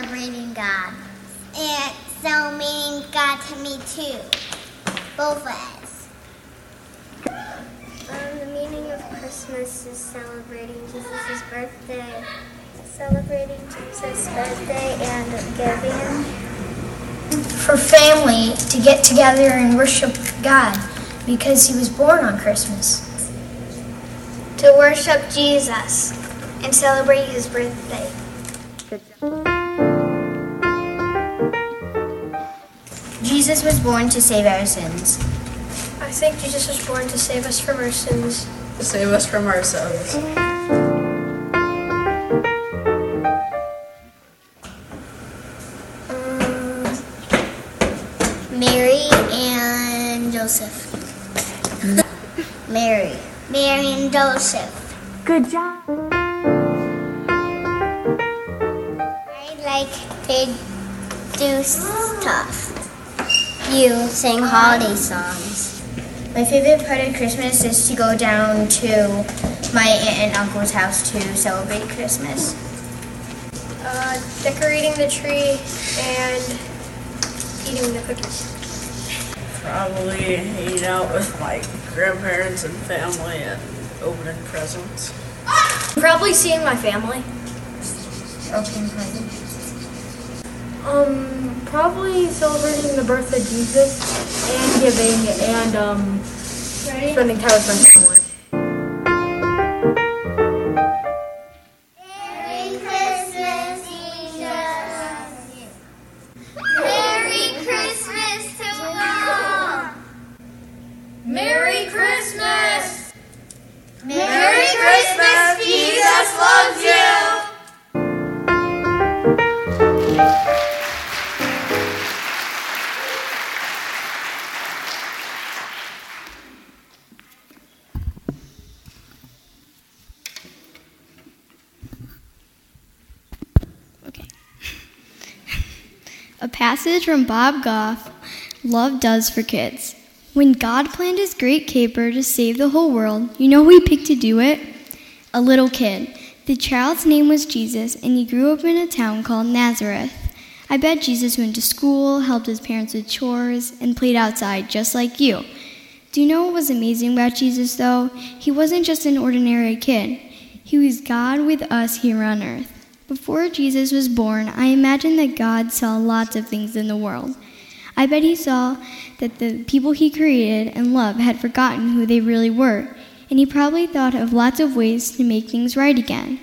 [0.00, 0.94] celebrating God.
[1.56, 4.18] And so meaning God to me too.
[5.16, 6.08] Both ways.
[7.26, 12.24] Um, the meaning of Christmas is celebrating Jesus' birthday.
[12.84, 16.24] Celebrating Jesus' birthday and giving.
[17.44, 20.78] For family to get together and worship God
[21.26, 23.06] because he was born on Christmas.
[24.58, 26.12] To worship Jesus
[26.64, 28.10] and celebrate his birthday.
[33.50, 35.18] Jesus was born to save our sins.
[36.00, 38.46] I think Jesus was born to save us from our sins.
[38.78, 40.14] To save us from ourselves.
[46.06, 47.02] Mm.
[48.56, 50.86] Mary and Joseph.
[52.68, 53.18] Mary.
[53.50, 54.94] Mary and Joseph.
[55.24, 55.82] Good job.
[59.28, 59.90] I like
[60.28, 60.46] to
[61.36, 62.79] do stuff.
[63.70, 65.80] You sing holiday songs.
[66.34, 69.24] My favorite part of Christmas is to go down to
[69.72, 72.56] my aunt and uncle's house to celebrate Christmas.
[73.84, 75.54] Uh, decorating the tree
[76.02, 76.42] and
[77.70, 78.50] eating the cookies.
[79.62, 81.62] Probably hanging out with my
[81.94, 83.60] grandparents and family and
[84.02, 85.14] opening presents.
[85.94, 87.22] Probably seeing my family.
[88.52, 89.49] Opening presents.
[90.84, 94.00] Um, probably celebrating the birth of Jesus
[94.50, 98.19] and giving and um, spending time with my family.
[136.42, 138.10] A passage from Bob Goff
[138.64, 139.94] Love Does for Kids.
[140.32, 143.80] When God planned his great caper to save the whole world, you know who he
[143.80, 144.58] picked to do it?
[145.34, 146.16] A little kid.
[146.46, 150.32] The child's name was Jesus, and he grew up in a town called Nazareth.
[150.70, 154.94] I bet Jesus went to school, helped his parents with chores, and played outside just
[154.94, 155.44] like you.
[156.12, 158.06] Do you know what was amazing about Jesus, though?
[158.06, 160.18] He wasn't just an ordinary kid,
[160.64, 162.79] he was God with us here on earth.
[163.10, 167.34] Before Jesus was born, I imagine that God saw lots of things in the world.
[167.96, 168.76] I bet he saw
[169.18, 172.86] that the people he created and loved had forgotten who they really were,
[173.28, 176.38] and he probably thought of lots of ways to make things right again.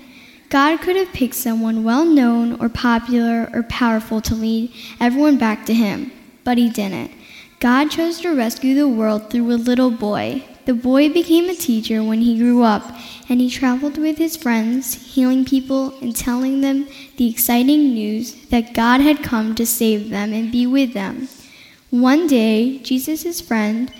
[0.50, 5.64] God could have picked someone well known or popular or powerful to lead everyone back
[5.64, 6.12] to him,
[6.44, 7.12] but he didn't.
[7.60, 10.44] God chose to rescue the world through a little boy.
[10.68, 12.94] The boy became a teacher when he grew up,
[13.26, 16.86] and he traveled with his friends, healing people and telling them
[17.16, 21.30] the exciting news that God had come to save them and be with them.
[21.88, 23.90] One day, Jesus' friend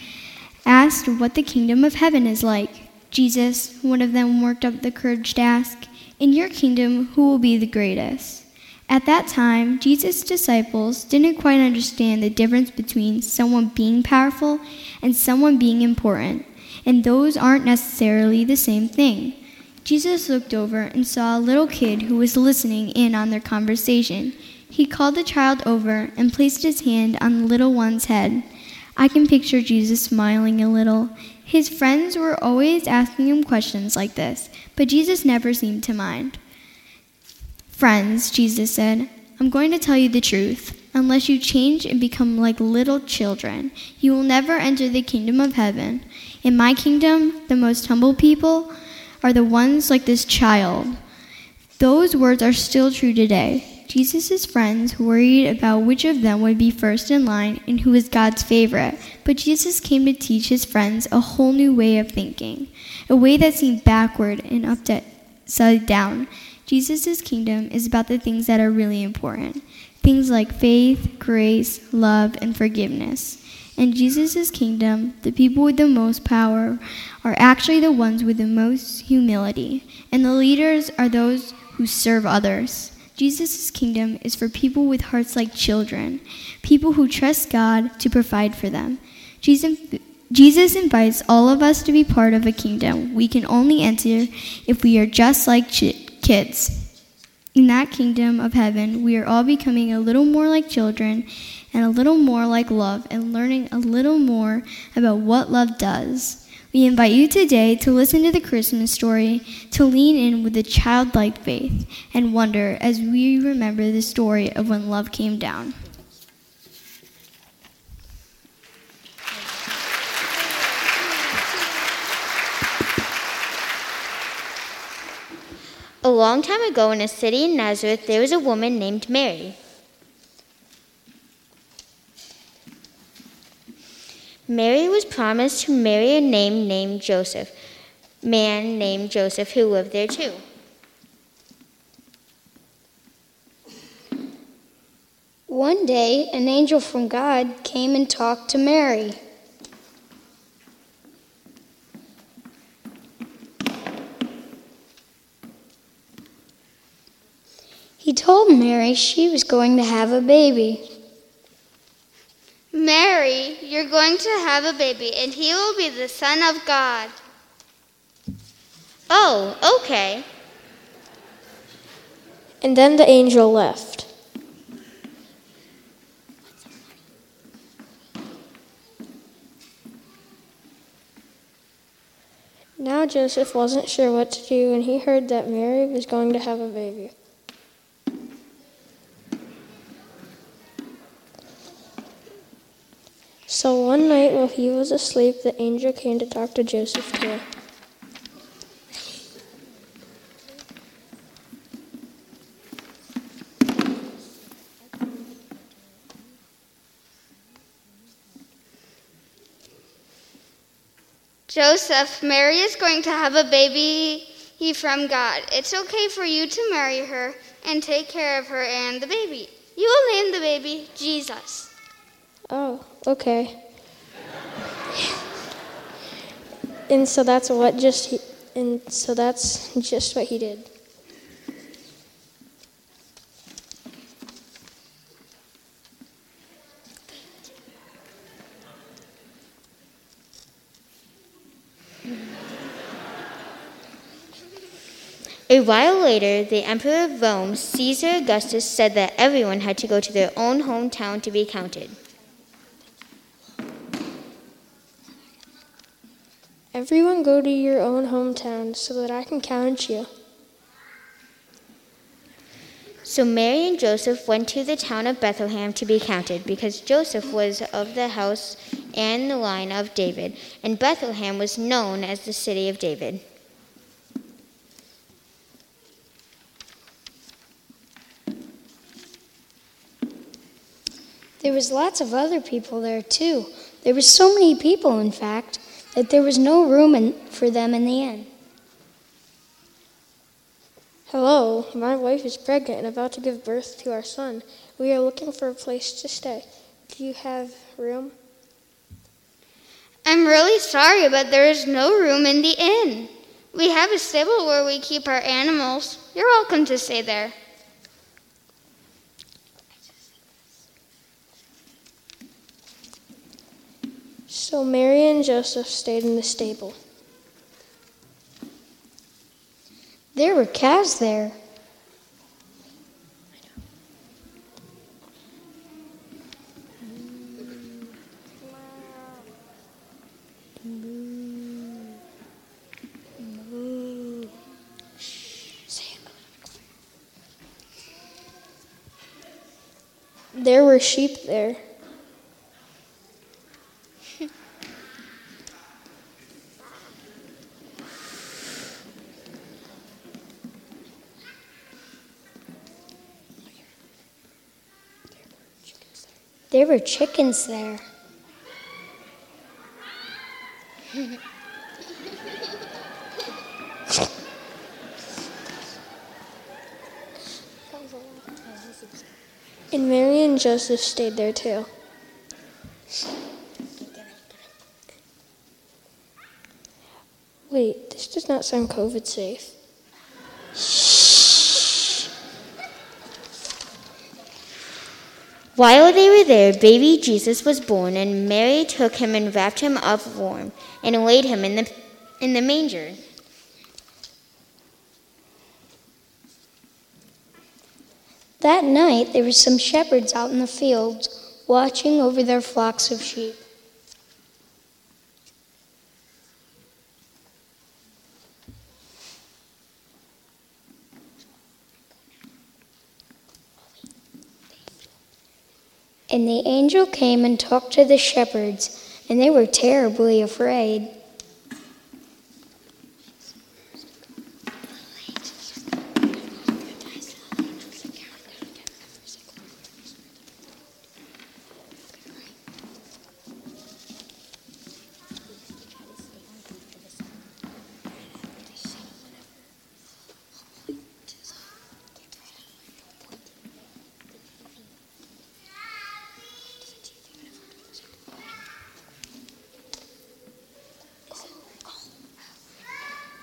[0.67, 2.91] asked what the kingdom of heaven is like.
[3.11, 7.39] Jesus, one of them worked up the courage to ask, In your kingdom, who will
[7.39, 8.45] be the greatest?
[8.91, 14.61] At that time, Jesus' disciples didn't quite understand the difference between someone being powerful
[15.01, 16.45] and someone being important,
[16.89, 19.35] and those aren't necessarily the same thing.
[19.85, 24.33] Jesus looked over and saw a little kid who was listening in on their conversation.
[24.71, 28.43] He called the child over and placed his hand on the little one's head.
[28.97, 31.11] I can picture Jesus smiling a little.
[31.45, 36.39] His friends were always asking him questions like this, but Jesus never seemed to mind.
[37.69, 40.75] Friends, Jesus said, I'm going to tell you the truth.
[40.95, 45.53] Unless you change and become like little children, you will never enter the kingdom of
[45.53, 46.03] heaven.
[46.43, 48.73] In my kingdom, the most humble people
[49.23, 50.97] are the ones like this child.
[51.79, 53.85] Those words are still true today.
[53.89, 58.09] Jesus' friends worried about which of them would be first in line and who was
[58.09, 62.69] God's favorite, but Jesus came to teach his friends a whole new way of thinking,
[63.09, 66.29] a way that seemed backward and upside down.
[66.67, 69.63] Jesus' kingdom is about the things that are really important
[70.03, 73.45] things like faith, grace, love, and forgiveness.
[73.79, 76.81] In Jesus' kingdom, the people with the most power
[77.23, 82.27] are actually the ones with the most humility, and the leaders are those who serve
[82.27, 82.91] others.
[83.15, 86.21] Jesus' kingdom is for people with hearts like children,
[86.61, 88.99] people who trust God to provide for them.
[89.41, 89.79] Jesus,
[90.33, 94.27] Jesus invites all of us to be part of a kingdom we can only enter
[94.67, 96.85] if we are just like ch- kids.
[97.55, 101.29] In that kingdom of heaven, we are all becoming a little more like children
[101.73, 104.63] and a little more like love and learning a little more
[104.97, 106.49] about what love does.
[106.73, 110.63] We invite you today to listen to the Christmas story, to lean in with a
[110.63, 115.73] childlike faith and wonder as we remember the story of when love came down.
[126.05, 129.57] A long time ago in a city in Nazareth, there was a woman named Mary.
[134.51, 137.53] Mary was promised to marry a name named Joseph,
[138.23, 140.33] man named Joseph who lived there too.
[145.47, 149.13] One day, an angel from God came and talked to Mary.
[157.99, 160.98] He told Mary she was going to have a baby.
[162.79, 167.11] Mary, you're going to have a baby, and he will be the Son of God.
[169.11, 170.23] Oh, okay.
[172.63, 174.07] And then the angel left.
[182.79, 186.39] Now Joseph wasn't sure what to do when he heard that Mary was going to
[186.39, 187.11] have a baby.
[193.59, 197.41] So one night while he was asleep, the angel came to talk to Joseph too.
[211.49, 214.29] Joseph, Mary is going to have a baby
[214.73, 215.43] from God.
[215.51, 217.35] It's okay for you to marry her
[217.67, 219.49] and take care of her and the baby.
[219.77, 221.68] You will name the baby Jesus.
[222.51, 223.63] Oh, okay.
[226.89, 228.19] and so that's what just he,
[228.57, 230.71] and so that's just what he did.
[245.51, 249.99] A while later, the emperor of Rome, Caesar Augustus, said that everyone had to go
[249.99, 251.91] to their own hometown to be counted.
[256.79, 260.07] Everyone go to your own hometown so that I can count you.
[263.03, 267.33] So Mary and Joseph went to the town of Bethlehem to be counted because Joseph
[267.33, 268.57] was of the house
[268.95, 273.23] and the line of David, and Bethlehem was known as the city of David.
[281.41, 283.47] There was lots of other people there too.
[283.83, 285.59] There were so many people, in fact,
[285.99, 288.25] that there was no room in, for them in the inn.
[291.07, 294.45] Hello, my wife is pregnant and about to give birth to our son.
[294.79, 296.45] We are looking for a place to stay.
[296.87, 298.13] Do you have room?
[300.07, 303.09] I'm really sorry, but there is no room in the inn.
[303.53, 306.13] We have a stable where we keep our animals.
[306.15, 307.33] You're welcome to stay there.
[314.51, 316.73] So Mary and Joseph stayed in the stable.
[320.15, 321.33] There were calves there.
[340.33, 341.57] There were sheep there.
[356.51, 357.79] There were chickens there.
[369.71, 371.67] And Mary and Joseph stayed there too.
[377.51, 379.58] Wait, this does not sound COVID safe.
[385.59, 389.77] While they were there, baby Jesus was born, and Mary took him and wrapped him
[389.79, 390.53] up warm
[390.85, 391.73] and laid him in the,
[392.21, 392.93] in the manger.
[398.39, 403.03] That night there were some shepherds out in the fields watching over their flocks of
[403.03, 403.35] sheep.
[416.19, 420.91] And the angel came and talked to the shepherds, and they were terribly afraid.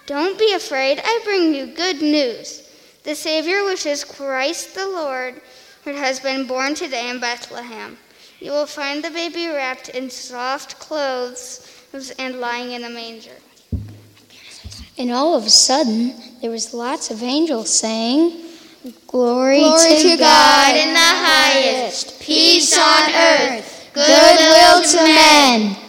[0.07, 0.53] Don't be
[0.91, 2.69] afraid, I bring you good news.
[3.03, 5.41] The Savior, which is Christ the Lord,
[5.85, 7.97] has been born today in Bethlehem.
[8.39, 11.83] You will find the baby wrapped in soft clothes
[12.19, 13.37] and lying in a manger.
[14.97, 18.41] And all of a sudden, there was lots of angels saying,
[19.07, 25.84] Glory, Glory to God in the highest, peace on earth, goodwill to men.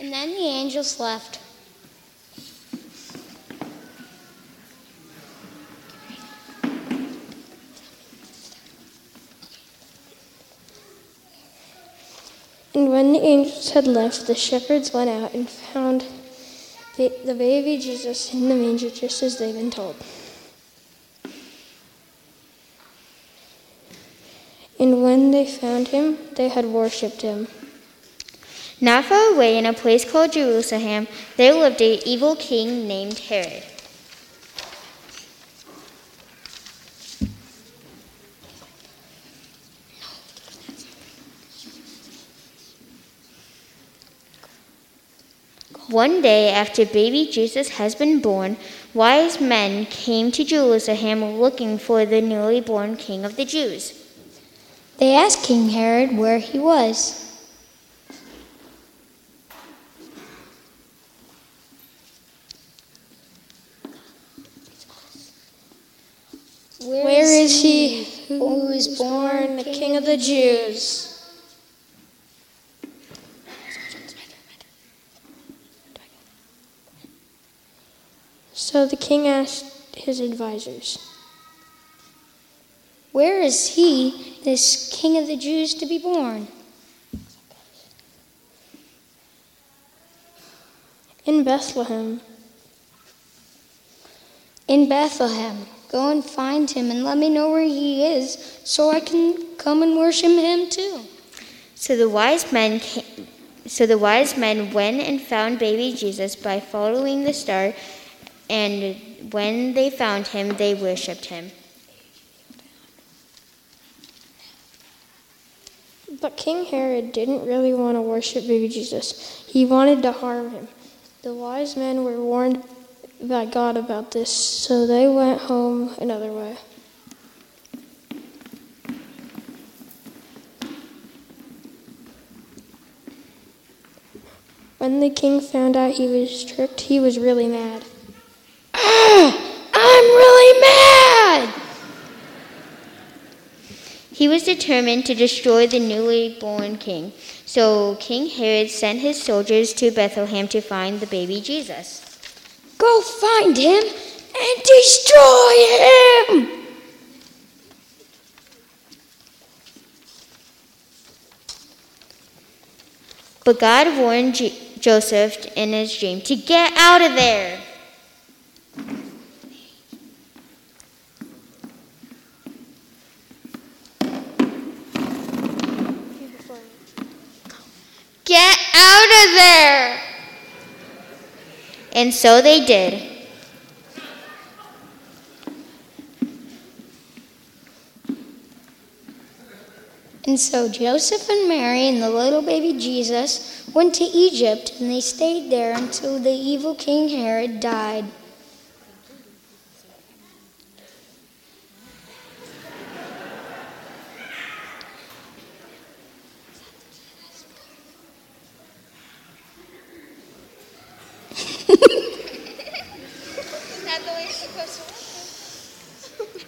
[0.00, 1.38] And then the angels left.
[12.74, 16.06] And when the angels had left, the shepherds went out and found
[16.96, 19.96] the baby Jesus in the manger just as they'd been told.
[24.78, 27.48] And when they found him, they had worshipped him.
[28.82, 31.06] Not far away, in a place called Jerusalem,
[31.36, 33.62] there lived an evil king named Herod.
[45.90, 48.56] One day after baby Jesus has been born,
[48.94, 54.00] wise men came to Jerusalem looking for the newly born king of the Jews.
[54.98, 57.29] They asked King Herod where he was.
[66.82, 71.10] Where is he who was born the king of the Jews?
[78.52, 80.98] So the king asked his advisors,
[83.12, 86.48] Where is he, this king of the Jews, to be born?
[91.26, 92.20] In Bethlehem.
[94.68, 95.66] In Bethlehem.
[95.90, 99.82] Go and find him and let me know where he is so I can come
[99.82, 101.02] and worship him too.
[101.74, 103.26] So the wise men came,
[103.66, 107.74] so the wise men went and found baby Jesus by following the star
[108.50, 111.52] and when they found him, they worshipped him.
[116.20, 119.44] But King Herod didn't really want to worship baby Jesus.
[119.46, 120.68] He wanted to harm him.
[121.22, 122.64] The wise men were warned
[123.22, 126.56] by God about this, so they went home another way.
[134.78, 137.84] When the king found out he was tricked, he was really mad.
[138.72, 141.54] Ah, I'm really mad!
[144.10, 147.12] He was determined to destroy the newly born king.
[147.44, 152.09] So King Herod sent his soldiers to Bethlehem to find the baby Jesus.
[152.80, 156.48] Go find him and destroy him!
[163.44, 164.40] But God warned
[164.78, 167.60] Joseph in his dream to get out of there.
[178.24, 180.00] Get out of there!
[182.00, 183.02] And so they did.
[190.26, 195.02] And so Joseph and Mary and the little baby Jesus went to Egypt, and they
[195.02, 198.06] stayed there until the evil King Herod died.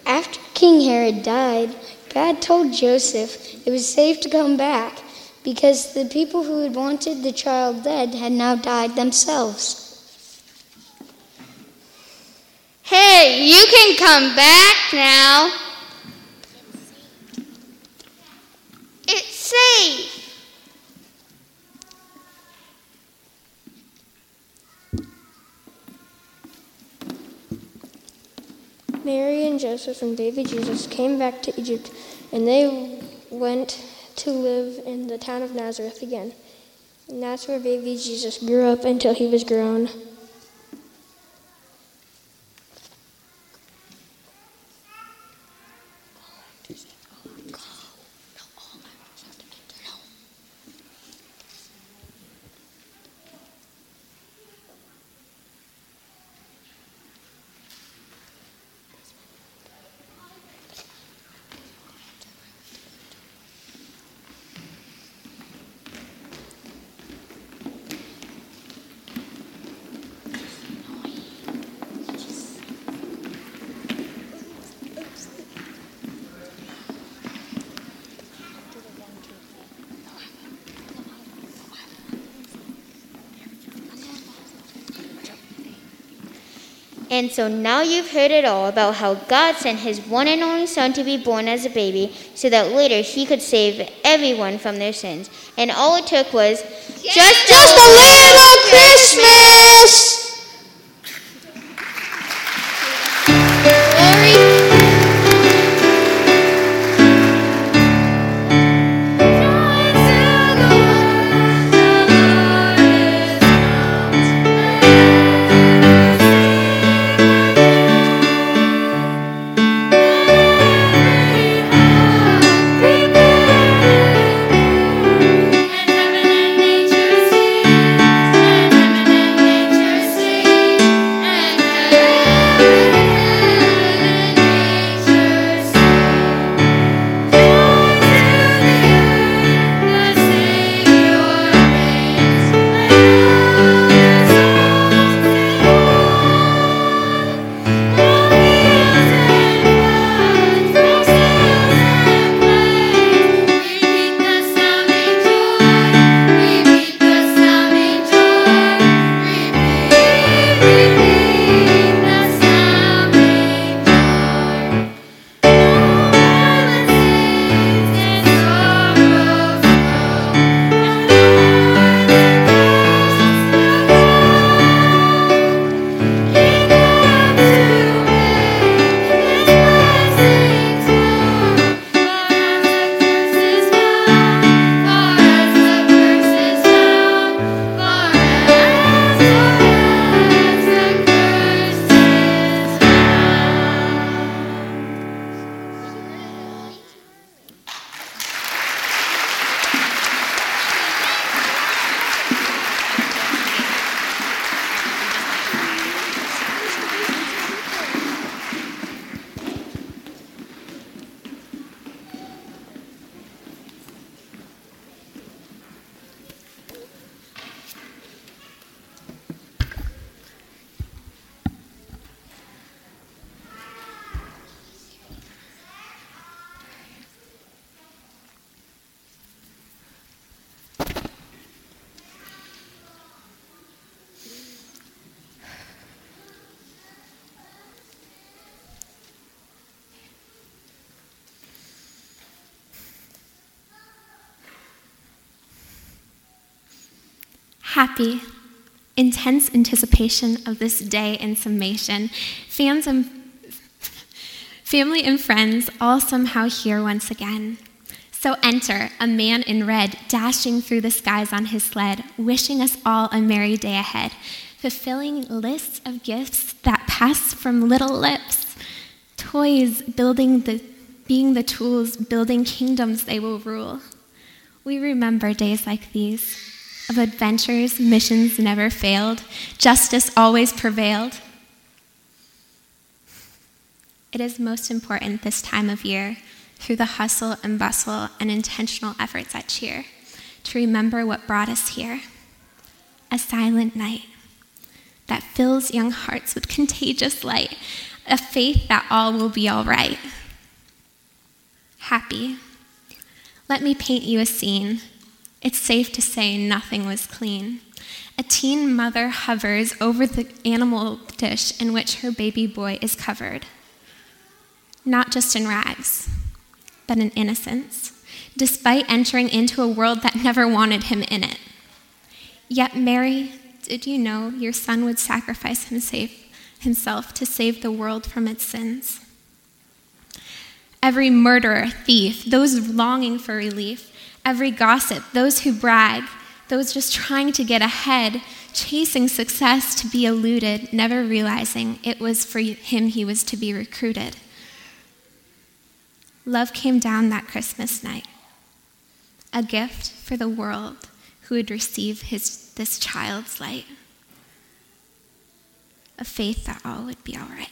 [0.04, 1.75] After King Herod died,
[2.14, 5.03] God told Joseph it was safe to come back
[5.42, 10.44] because the people who had wanted the child dead had now died themselves.
[12.83, 15.53] Hey, you can come back now.
[19.09, 20.12] It's safe.
[29.05, 31.90] Mary and Joseph and baby Jesus came back to Egypt,
[32.30, 33.82] and they went
[34.16, 36.35] to live in the town of Nazareth again.
[37.08, 39.88] And that's where baby Jesus grew up until he was grown.
[87.22, 90.66] And so now you've heard it all about how God sent his one and only
[90.66, 94.80] Son to be born as a baby so that later he could save everyone from
[94.80, 95.30] their sins.
[95.56, 96.61] And all it took was
[97.00, 100.21] just, Just a little Christmas!
[247.72, 248.20] Happy,
[248.98, 252.08] intense anticipation of this day in summation.
[252.46, 253.06] Fans and
[254.62, 257.56] family and friends all somehow here once again.
[258.11, 262.76] So enter a man in red, dashing through the skies on his sled, wishing us
[262.85, 264.12] all a merry day ahead,
[264.58, 268.54] fulfilling lists of gifts that pass from little lips,
[269.16, 270.62] toys building the
[271.06, 273.80] being the tools building kingdoms they will rule.
[274.62, 276.51] We remember days like these
[276.92, 279.22] of adventures, missions never failed,
[279.59, 281.20] justice always prevailed.
[284.12, 286.18] It is most important this time of year,
[286.57, 289.87] through the hustle and bustle and intentional efforts at cheer,
[290.44, 292.02] to remember what brought us here
[293.11, 294.02] a silent night
[295.07, 297.57] that fills young hearts with contagious light,
[298.07, 299.98] a faith that all will be all right.
[301.78, 302.37] Happy.
[303.48, 304.81] Let me paint you a scene
[305.42, 307.61] it's safe to say nothing was clean.
[308.18, 313.46] A teen mother hovers over the animal dish in which her baby boy is covered.
[314.85, 316.09] Not just in rags,
[316.87, 317.92] but in innocence,
[318.37, 321.38] despite entering into a world that never wanted him in it.
[322.48, 328.28] Yet, Mary, did you know your son would sacrifice himself to save the world from
[328.28, 329.01] its sins?
[330.83, 333.92] Every murderer, thief, those longing for relief,
[334.25, 336.05] every gossip, those who brag,
[336.49, 338.21] those just trying to get ahead,
[338.53, 343.53] chasing success to be eluded, never realizing it was for him he was to be
[343.53, 344.16] recruited.
[346.27, 348.07] Love came down that Christmas night,
[349.33, 350.88] a gift for the world
[351.23, 353.64] who would receive his, this child's light,
[355.99, 357.49] a faith that all would be all right.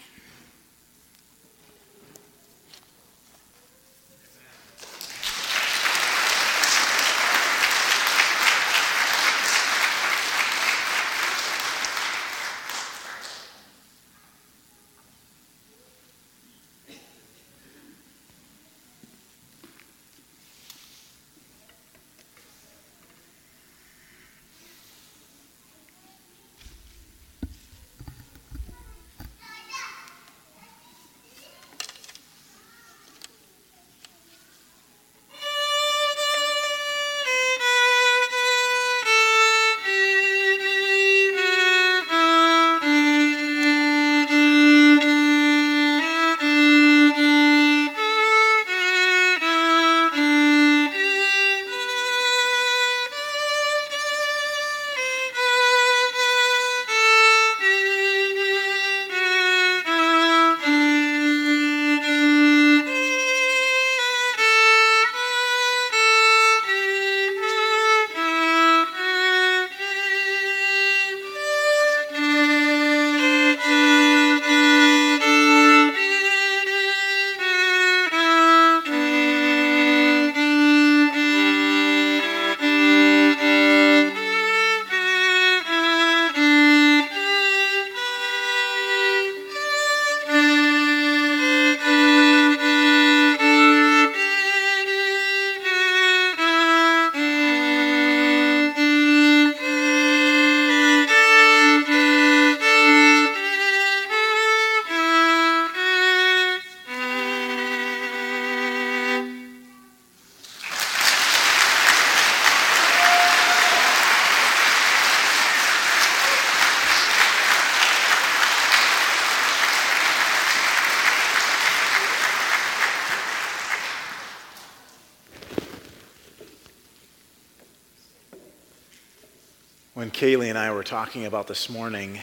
[130.00, 132.18] When Kaylee and I were talking about this morning,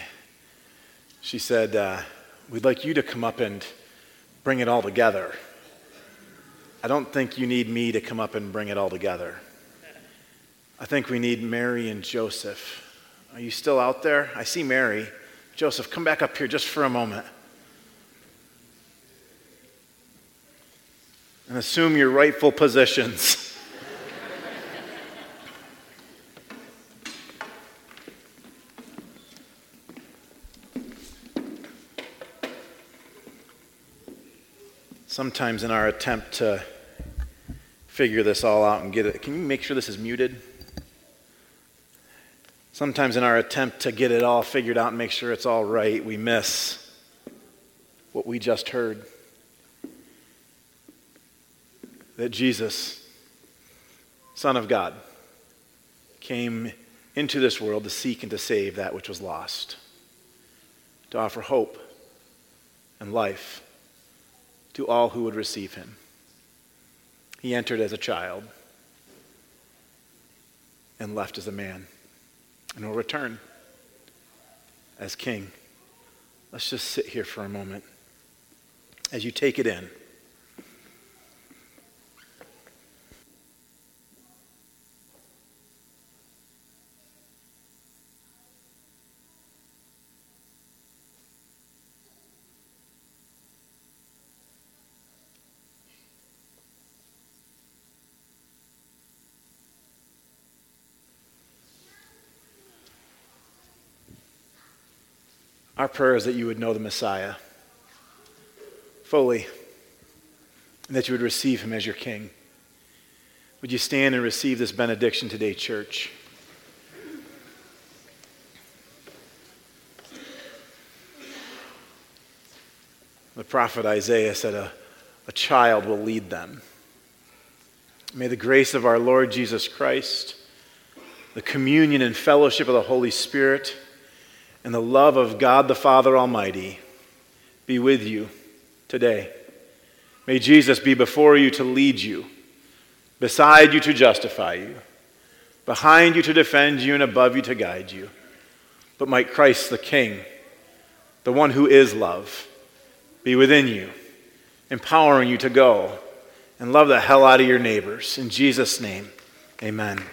[1.22, 2.00] she said, uh,
[2.50, 3.64] We'd like you to come up and
[4.44, 5.36] bring it all together.
[6.84, 9.36] I don't think you need me to come up and bring it all together.
[10.80, 12.84] I think we need Mary and Joseph.
[13.36, 14.32] Are you still out there?
[14.36, 15.08] I see Mary.
[15.56, 17.28] Joseph, come back up here just for a moment.
[21.48, 23.44] And assume your rightful positions.
[35.18, 36.62] Sometimes, in our attempt to
[37.88, 40.40] figure this all out and get it, can you make sure this is muted?
[42.72, 45.66] Sometimes, in our attempt to get it all figured out and make sure it's all
[45.66, 46.88] right, we miss
[48.12, 49.08] what we just heard
[52.18, 53.04] that Jesus,
[54.36, 54.94] Son of God,
[56.20, 56.72] came
[57.16, 59.78] into this world to seek and to save that which was lost,
[61.10, 61.80] to offer hope
[63.00, 63.64] and life
[64.78, 65.96] to all who would receive him.
[67.42, 68.44] He entered as a child
[71.00, 71.88] and left as a man
[72.76, 73.40] and will return
[75.00, 75.52] as king.
[76.52, 77.86] Let's just sit here for a moment
[79.12, 79.90] as you take it in.
[105.78, 107.36] Our prayer is that you would know the Messiah
[109.04, 109.46] fully
[110.88, 112.32] and that you would receive him as your king.
[113.62, 116.12] Would you stand and receive this benediction today, church?
[123.36, 124.72] The prophet Isaiah said, a,
[125.28, 126.64] a child will lead them.
[128.16, 130.36] May the grace of our Lord Jesus Christ,
[131.36, 133.76] the communion and fellowship of the Holy Spirit,
[134.68, 136.78] and the love of God the Father Almighty
[137.68, 138.28] be with you
[138.90, 139.32] today.
[140.26, 142.26] May Jesus be before you to lead you,
[143.18, 144.76] beside you to justify you,
[145.66, 148.10] behind you to defend you, and above you to guide you.
[148.98, 150.20] But might Christ the King,
[151.24, 152.46] the one who is love,
[153.24, 153.90] be within you,
[154.70, 155.98] empowering you to go
[156.60, 158.18] and love the hell out of your neighbors.
[158.18, 159.12] In Jesus' name,
[159.64, 160.04] amen.